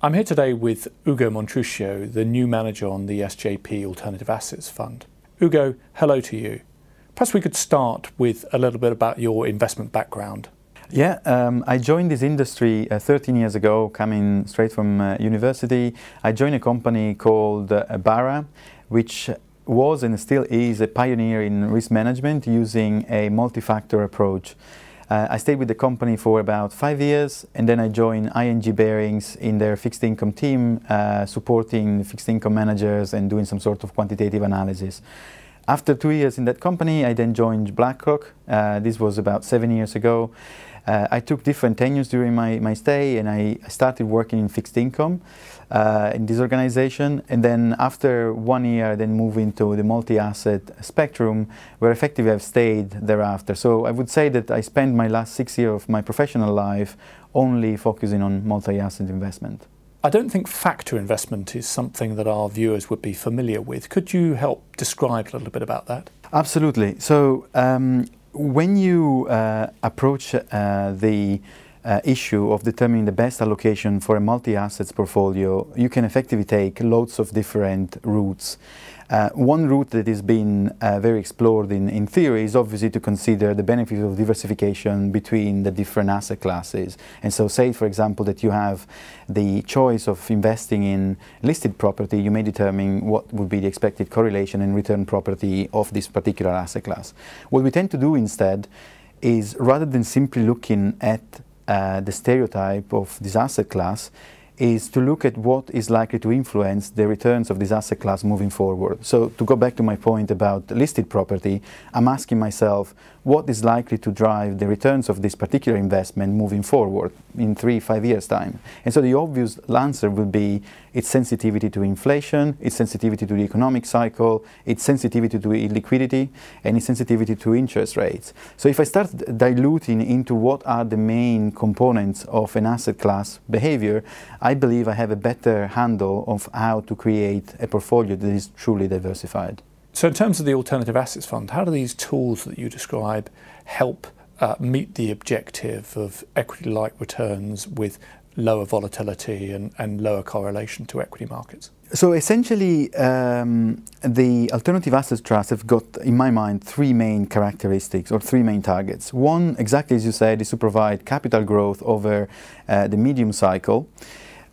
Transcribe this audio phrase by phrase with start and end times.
[0.00, 5.06] I'm here today with Ugo Montrucchio, the new manager on the SJP Alternative Assets Fund.
[5.42, 6.60] Ugo, hello to you.
[7.16, 10.50] Perhaps we could start with a little bit about your investment background.
[10.88, 15.94] Yeah, um, I joined this industry uh, 13 years ago, coming straight from uh, university.
[16.22, 18.46] I joined a company called uh, Barra,
[18.86, 19.28] which
[19.66, 24.54] was and still is a pioneer in risk management using a multi-factor approach.
[25.10, 28.60] Uh, I stayed with the company for about five years and then I joined ING
[28.74, 33.84] Barings in their fixed income team, uh, supporting fixed income managers and doing some sort
[33.84, 35.00] of quantitative analysis.
[35.66, 38.32] After two years in that company, I then joined BlackRock.
[38.46, 40.30] Uh, this was about seven years ago.
[40.88, 44.78] Uh, I took different tenures during my, my stay and I started working in fixed
[44.78, 45.20] income
[45.70, 47.22] uh, in this organization.
[47.28, 51.46] And then after one year, I then moved into the multi-asset spectrum
[51.78, 53.54] where effectively I've stayed thereafter.
[53.54, 56.96] So I would say that I spent my last six years of my professional life
[57.34, 59.66] only focusing on multi-asset investment.
[60.02, 63.90] I don't think factor investment is something that our viewers would be familiar with.
[63.90, 66.08] Could you help describe a little bit about that?
[66.32, 66.98] Absolutely.
[66.98, 68.06] So um,
[68.38, 71.40] when you uh, approach uh, the
[71.88, 76.80] uh, issue of determining the best allocation for a multi-assets portfolio, you can effectively take
[76.82, 78.58] lots of different routes.
[79.08, 83.00] Uh, one route that has been uh, very explored in, in theory is obviously to
[83.00, 86.98] consider the benefits of diversification between the different asset classes.
[87.22, 88.86] And so say, for example, that you have
[89.26, 94.10] the choice of investing in listed property, you may determine what would be the expected
[94.10, 97.14] correlation and return property of this particular asset class.
[97.48, 98.68] What we tend to do instead
[99.22, 101.22] is rather than simply looking at
[101.68, 104.10] uh, the stereotype of this asset class,
[104.58, 108.24] is to look at what is likely to influence the returns of this asset class
[108.24, 109.04] moving forward.
[109.04, 111.62] So to go back to my point about listed property,
[111.94, 112.94] I'm asking myself
[113.28, 117.78] what is likely to drive the returns of this particular investment moving forward in three,
[117.78, 118.58] five years' time.
[118.86, 120.62] And so the obvious answer would be
[120.94, 126.30] its sensitivity to inflation, its sensitivity to the economic cycle, its sensitivity to illiquidity,
[126.64, 128.32] and its sensitivity to interest rates.
[128.56, 133.40] So if I start diluting into what are the main components of an asset class
[133.50, 134.04] behavior,
[134.40, 138.48] I believe I have a better handle of how to create a portfolio that is
[138.56, 139.60] truly diversified.
[139.98, 143.28] So in terms of the alternative assets fund, how do these tools that you describe
[143.64, 144.06] help
[144.40, 147.98] uh, meet the objective of equity-like returns with
[148.36, 151.72] lower volatility and, and lower correlation to equity markets?
[151.94, 158.12] So essentially, um, the alternative assets trusts have got, in my mind, three main characteristics
[158.12, 159.12] or three main targets.
[159.12, 162.28] One, exactly as you said, is to provide capital growth over
[162.68, 163.88] uh, the medium cycle.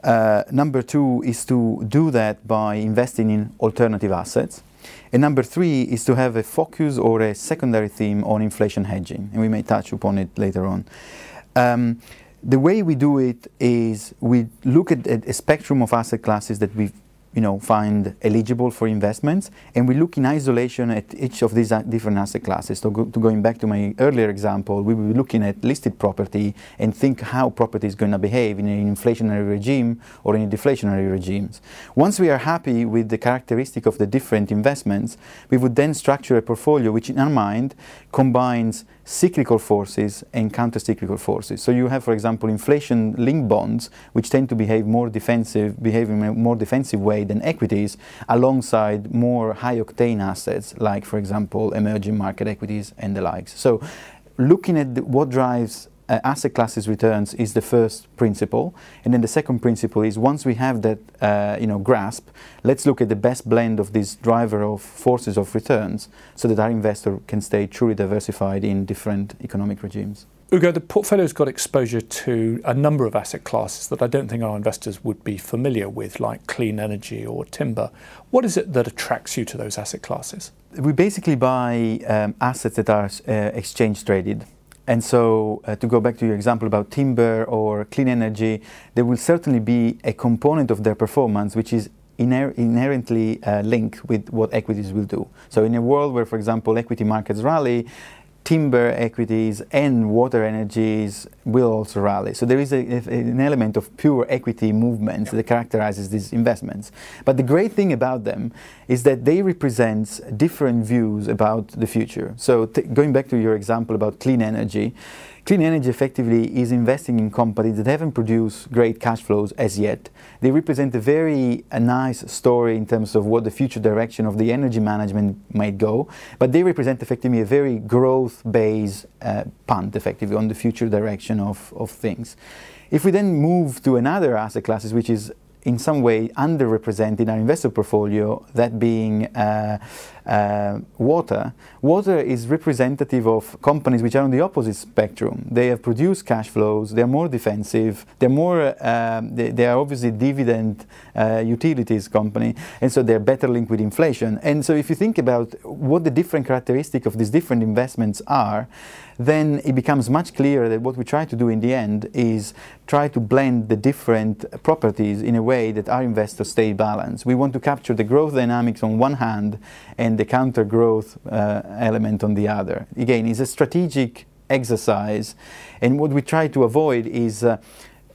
[0.03, 4.63] Uh, number two is to do that by investing in alternative assets.
[5.11, 9.29] And number three is to have a focus or a secondary theme on inflation hedging,
[9.31, 10.85] and we may touch upon it later on.
[11.55, 12.01] Um,
[12.43, 16.75] the way we do it is we look at a spectrum of asset classes that
[16.75, 16.91] we
[17.35, 19.51] you know, find eligible for investments.
[19.75, 22.79] And we look in isolation at each of these uh, different asset classes.
[22.79, 25.99] So go, to going back to my earlier example, we will be looking at listed
[25.99, 30.49] property and think how property is going to behave in an inflationary regime or in
[30.49, 31.61] deflationary regimes.
[31.93, 35.17] Once we are happy with the characteristic of the different investments,
[35.49, 37.75] we would then structure a portfolio which in our mind
[38.13, 41.61] combines cyclical forces and counter-cyclical forces.
[41.61, 46.23] So you have, for example, inflation-linked bonds, which tend to behave more defensive, behave in
[46.23, 52.47] a more defensive way than equities, alongside more high-octane assets, like, for example, emerging market
[52.47, 53.57] equities and the likes.
[53.57, 53.79] So
[54.37, 58.75] looking at the, what drives uh, asset classes returns is the first principle.
[59.03, 62.29] And then the second principle is once we have that uh, you know, grasp,
[62.63, 66.59] let's look at the best blend of this driver of forces of returns so that
[66.59, 70.25] our investor can stay truly diversified in different economic regimes.
[70.53, 74.43] Ugo, the portfolio's got exposure to a number of asset classes that I don't think
[74.43, 77.89] our investors would be familiar with, like clean energy or timber.
[78.29, 80.51] What is it that attracts you to those asset classes?
[80.77, 84.45] We basically buy um, assets that are uh, exchange traded.
[84.87, 88.61] And so, uh, to go back to your example about timber or clean energy,
[88.93, 91.89] there will certainly be a component of their performance which is
[92.19, 95.27] inher inherently uh, linked with what equities will do.
[95.49, 97.87] So, in a world where, for example, equity markets rally,
[98.45, 102.33] timber equities and water energies will also rally.
[102.33, 106.91] So there is a, an element of pure equity movement that characterizes these investments.
[107.25, 108.53] But the great thing about them
[108.87, 112.33] is that they represent different views about the future.
[112.37, 114.93] So going back to your example about clean energy,
[115.45, 120.09] Clean energy effectively is investing in companies that haven't produced great cash flows as yet.
[120.41, 124.39] They represent a very a nice story in terms of what the future direction of
[124.39, 126.07] the energy management might go,
[126.39, 131.71] but they represent effectively a very growth-based uh, punt, effectively, on the future direction of,
[131.77, 132.35] of things.
[132.89, 135.31] If we then move to another asset classes, which is
[135.65, 139.79] in some way underrepresented in our investor portfolio, that being uh,
[140.25, 141.53] uh, water.
[141.81, 145.47] Water is representative of companies which are on the opposite spectrum.
[145.49, 150.11] They have produced cash flows, they're more defensive, they're more, uh, they, they, are obviously
[150.11, 150.85] dividend
[151.15, 154.39] uh, utilities company, and so they're better linked with inflation.
[154.43, 158.67] And so if you think about what the different characteristics of these different investments are,
[159.17, 162.53] then it becomes much clearer that what we try to do in the end is
[162.87, 167.25] try to blend the different properties in a way that our investors stay balanced.
[167.25, 169.59] We want to capture the growth dynamics on one hand
[169.97, 172.87] and the counter growth uh, element on the other.
[172.97, 175.35] Again, it's a strategic exercise,
[175.81, 177.57] and what we try to avoid is uh,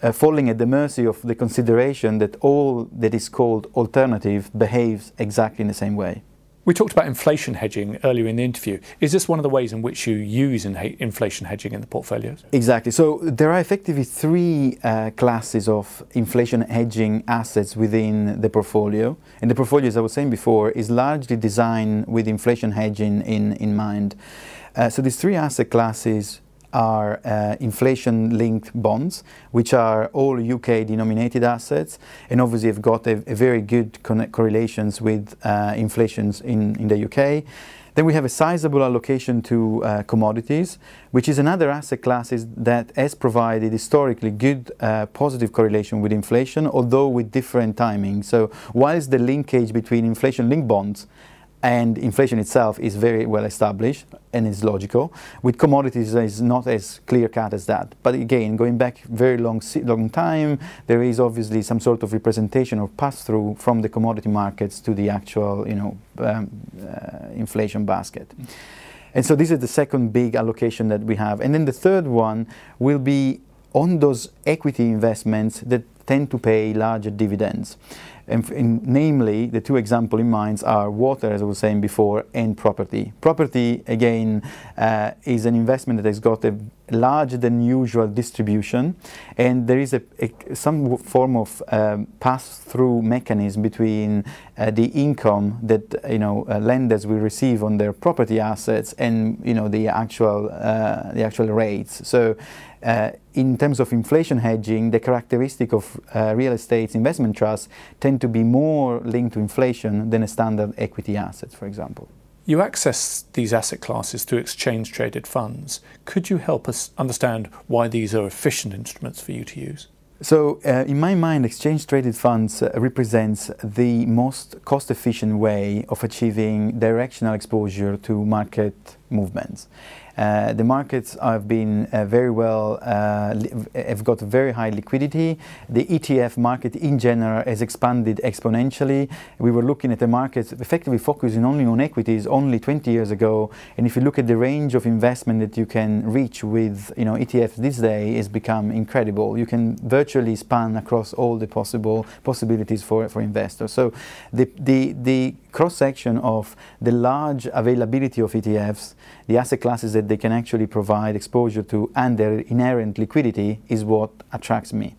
[0.03, 5.13] uh, falling at the mercy of the consideration that all that is called alternative behaves
[5.19, 6.23] exactly in the same way.
[6.67, 8.81] We talked about inflation hedging earlier in the interview.
[9.01, 11.87] Is this one of the ways in which you use in inflation hedging in the
[11.87, 12.45] portfolios?
[12.53, 12.93] Exactly.
[12.93, 19.17] So there are effectively three uh, classes of inflation hedging assets within the portfolio.
[19.41, 23.55] And the portfolio, as I was saying before, is largely designed with inflation hedging in,
[23.55, 24.15] in mind.
[24.77, 30.87] Uh, so these three asset classes are uh, inflation linked bonds, which are all UK
[30.87, 34.03] denominated assets, and obviously have got a, a very good
[34.33, 37.45] correlations with uh, inflations in, in the UK.
[37.95, 40.79] Then we have a sizable allocation to uh, commodities,
[41.11, 46.67] which is another asset class that has provided historically good uh, positive correlation with inflation,
[46.67, 48.23] although with different timing.
[48.23, 51.09] So whilst the linkage between inflation-linked bonds
[51.63, 55.13] and inflation itself is very well established and is logical.
[55.43, 57.95] With commodities, it's not as clear cut as that.
[58.03, 62.79] But again, going back very long, long time, there is obviously some sort of representation
[62.79, 66.51] or pass through from the commodity markets to the actual, you know, um,
[66.83, 68.33] uh, inflation basket.
[69.13, 71.41] And so this is the second big allocation that we have.
[71.41, 72.47] And then the third one
[72.79, 73.41] will be
[73.73, 77.77] on those equity investments that tend to pay larger dividends.
[78.31, 82.27] And in, namely, the two examples in mind are water, as I was saying before,
[82.33, 83.13] and property.
[83.21, 84.43] Property, again,
[84.79, 86.57] uh, is an investment that has got a
[86.91, 88.97] larger than usual distribution,
[89.37, 94.25] and there is a, a some form of um, pass-through mechanism between
[94.59, 99.41] uh, the income that you know uh, lenders will receive on their property assets and
[99.45, 102.07] you know the actual uh, the actual rates.
[102.09, 102.37] So
[102.83, 107.69] uh, in terms of inflation hedging, the characteristic of uh, real estate investment trusts
[108.01, 112.09] tend to be more linked to inflation than a standard equity asset, for example.
[112.47, 115.81] You access these asset classes through exchange traded funds.
[116.05, 119.89] Could you help us understand why these are efficient instruments for you to use?
[120.23, 125.87] So, uh, in my mind, exchange traded funds uh, represents the most cost efficient way
[125.89, 129.69] of achieving directional exposure to market movements.
[130.21, 133.35] Uh, the markets have been uh, very well, uh,
[133.75, 135.39] have got very high liquidity.
[135.69, 139.11] The ETF market in general has expanded exponentially.
[139.39, 143.51] We were looking at the markets effectively focusing only on equities only 20 years ago.
[143.79, 147.07] And if you look at the range of investment that you can reach with you
[147.07, 149.39] know, ETFs this day, has become incredible.
[149.39, 153.73] You can virtually span across all the possible possibilities for, for investors.
[153.73, 153.93] So
[154.35, 158.95] the, the, the cross section of the large availability of ETFs,
[159.27, 163.85] the asset classes that they can actually provide exposure to, and their inherent liquidity is
[163.85, 164.97] what attracts me.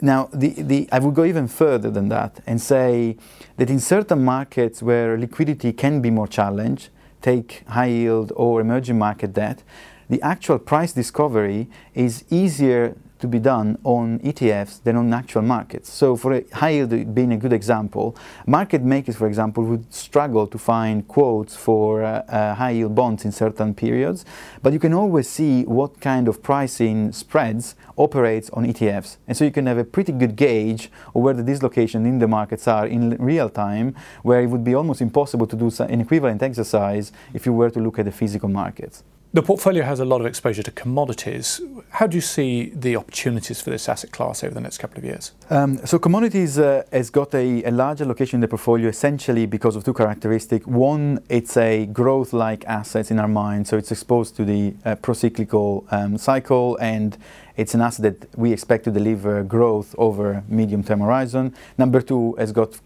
[0.00, 3.16] Now, the, the, I would go even further than that and say
[3.56, 6.90] that in certain markets where liquidity can be more challenged,
[7.22, 9.62] take high yield or emerging market debt,
[10.08, 15.90] the actual price discovery is easier to be done on ETFs than on actual markets.
[15.90, 20.46] So for a high yield being a good example, market makers, for example, would struggle
[20.46, 24.24] to find quotes for uh, uh, high yield bonds in certain periods,
[24.62, 29.16] but you can always see what kind of pricing spreads operates on ETFs.
[29.26, 32.28] And so you can have a pretty good gauge of where the dislocation in the
[32.28, 36.42] markets are in real time, where it would be almost impossible to do an equivalent
[36.42, 39.02] exercise if you were to look at the physical markets.
[39.36, 41.60] The portfolio has a lot of exposure to commodities.
[41.90, 45.04] How do you see the opportunities for this asset class over the next couple of
[45.04, 45.32] years?
[45.50, 49.84] Um, so commodities uh, has got a, a allocation in the portfolio essentially because of
[49.84, 50.66] two characteristics.
[50.66, 55.86] One, it's a growth-like asset in our mind, so it's exposed to the uh, pro-cyclical
[55.90, 57.18] um, cycle and
[57.58, 61.54] it's an asset that we expect to deliver growth over medium-term horizon.
[61.76, 62.80] Number two, has got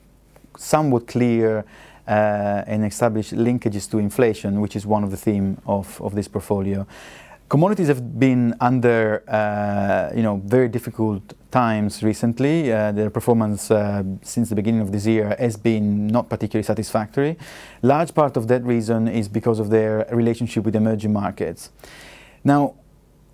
[0.58, 1.64] somewhat clear
[2.10, 6.26] uh, and establish linkages to inflation, which is one of the theme of, of this
[6.26, 6.84] portfolio.
[7.48, 12.72] Commodities have been under, uh, you know, very difficult times recently.
[12.72, 17.36] Uh, their performance uh, since the beginning of this year has been not particularly satisfactory.
[17.82, 21.70] Large part of that reason is because of their relationship with emerging markets.
[22.44, 22.74] Now,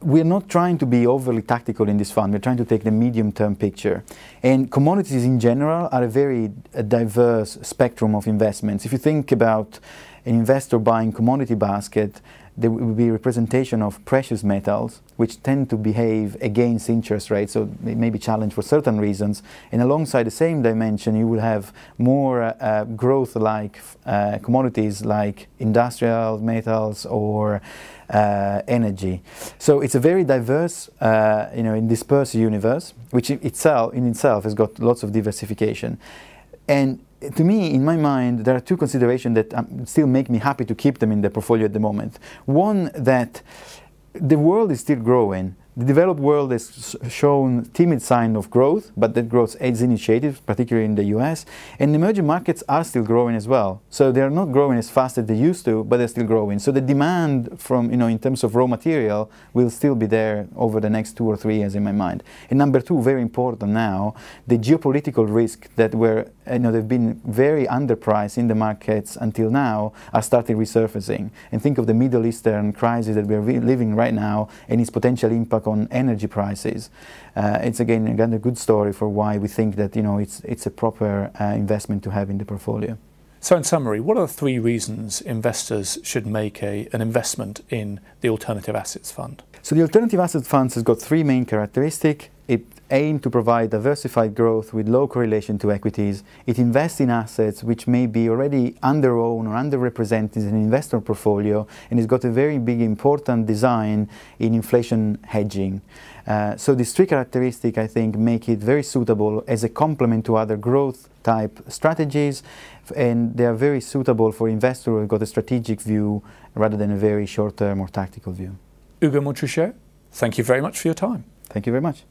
[0.00, 2.32] we're not trying to be overly tactical in this fund.
[2.32, 4.04] We're trying to take the medium-term picture.
[4.42, 6.52] And commodities in general are a very
[6.88, 8.84] diverse spectrum of investments.
[8.84, 9.80] If you think about
[10.24, 12.20] an investor buying commodity basket,
[12.58, 17.68] there will be representation of precious metals, which tend to behave against interest rates, so
[17.82, 19.42] they may be challenged for certain reasons.
[19.70, 25.48] And alongside the same dimension, you will have more uh, uh, growth-like uh, commodities like
[25.58, 27.60] industrial metals or
[28.08, 29.22] uh, energy.
[29.58, 34.06] So it's a very diverse, uh, you know, in dispersed universe, which in itself, in
[34.06, 35.98] itself has got lots of diversification.
[36.68, 37.00] And
[37.34, 40.64] to me, in my mind, there are two considerations that um, still make me happy
[40.64, 42.18] to keep them in the portfolio at the moment.
[42.44, 43.42] One, that
[44.14, 49.12] the world is still growing the developed world has shown timid sign of growth, but
[49.12, 51.44] that growth aids initiatives, particularly in the US.
[51.78, 53.82] And emerging markets are still growing as well.
[53.90, 56.58] So they are not growing as fast as they used to, but they're still growing.
[56.60, 60.48] So the demand from, you know, in terms of raw material will still be there
[60.56, 62.22] over the next two or three years in my mind.
[62.48, 64.14] And number two, very important now,
[64.46, 69.50] the geopolitical risk that were, you know, they've been very underpriced in the markets until
[69.50, 71.30] now are starting resurfacing.
[71.52, 75.30] And think of the Middle Eastern crisis that we're living right now and its potential
[75.30, 76.90] impact on energy prices.
[77.34, 80.40] Uh, it's again, again a good story for why we think that you know it's
[80.40, 82.96] it's a proper uh, investment to have in the portfolio.
[83.40, 88.00] So, in summary, what are the three reasons investors should make a, an investment in
[88.20, 89.42] the alternative assets fund?
[89.62, 92.28] So, the alternative Assets funds has got three main characteristics.
[92.48, 96.22] It aim to provide diversified growth with low correlation to equities.
[96.46, 101.66] It invests in assets which may be already under-owned or underrepresented in an investor portfolio,
[101.90, 105.82] and it's got a very big important design in inflation hedging.
[106.26, 110.36] Uh, so these three characteristics, I think, make it very suitable as a complement to
[110.36, 112.44] other growth type strategies,
[112.94, 116.22] and they are very suitable for investors who have got a strategic view
[116.54, 118.56] rather than a very short-term or tactical view.
[119.02, 119.74] Ugo Montrucchio,
[120.12, 121.24] thank you very much for your time.
[121.48, 122.04] Thank you very much.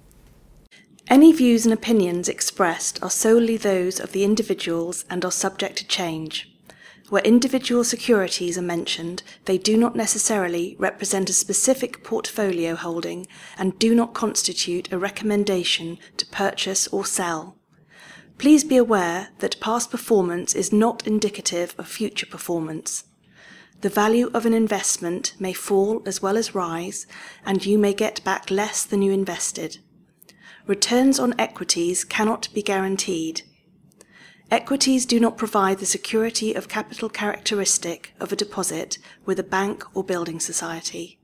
[1.07, 5.87] Any views and opinions expressed are solely those of the individuals and are subject to
[5.87, 6.51] change.
[7.09, 13.77] Where individual securities are mentioned, they do not necessarily represent a specific portfolio holding and
[13.77, 17.55] do not constitute a recommendation to purchase or sell.
[18.39, 23.03] Please be aware that past performance is not indicative of future performance.
[23.81, 27.05] The value of an investment may fall as well as rise,
[27.45, 29.77] and you may get back less than you invested
[30.67, 33.43] returns on equities cannot be guaranteed.
[34.51, 39.83] Equities do not provide the security of capital characteristic of a deposit with a bank
[39.95, 41.19] or building society.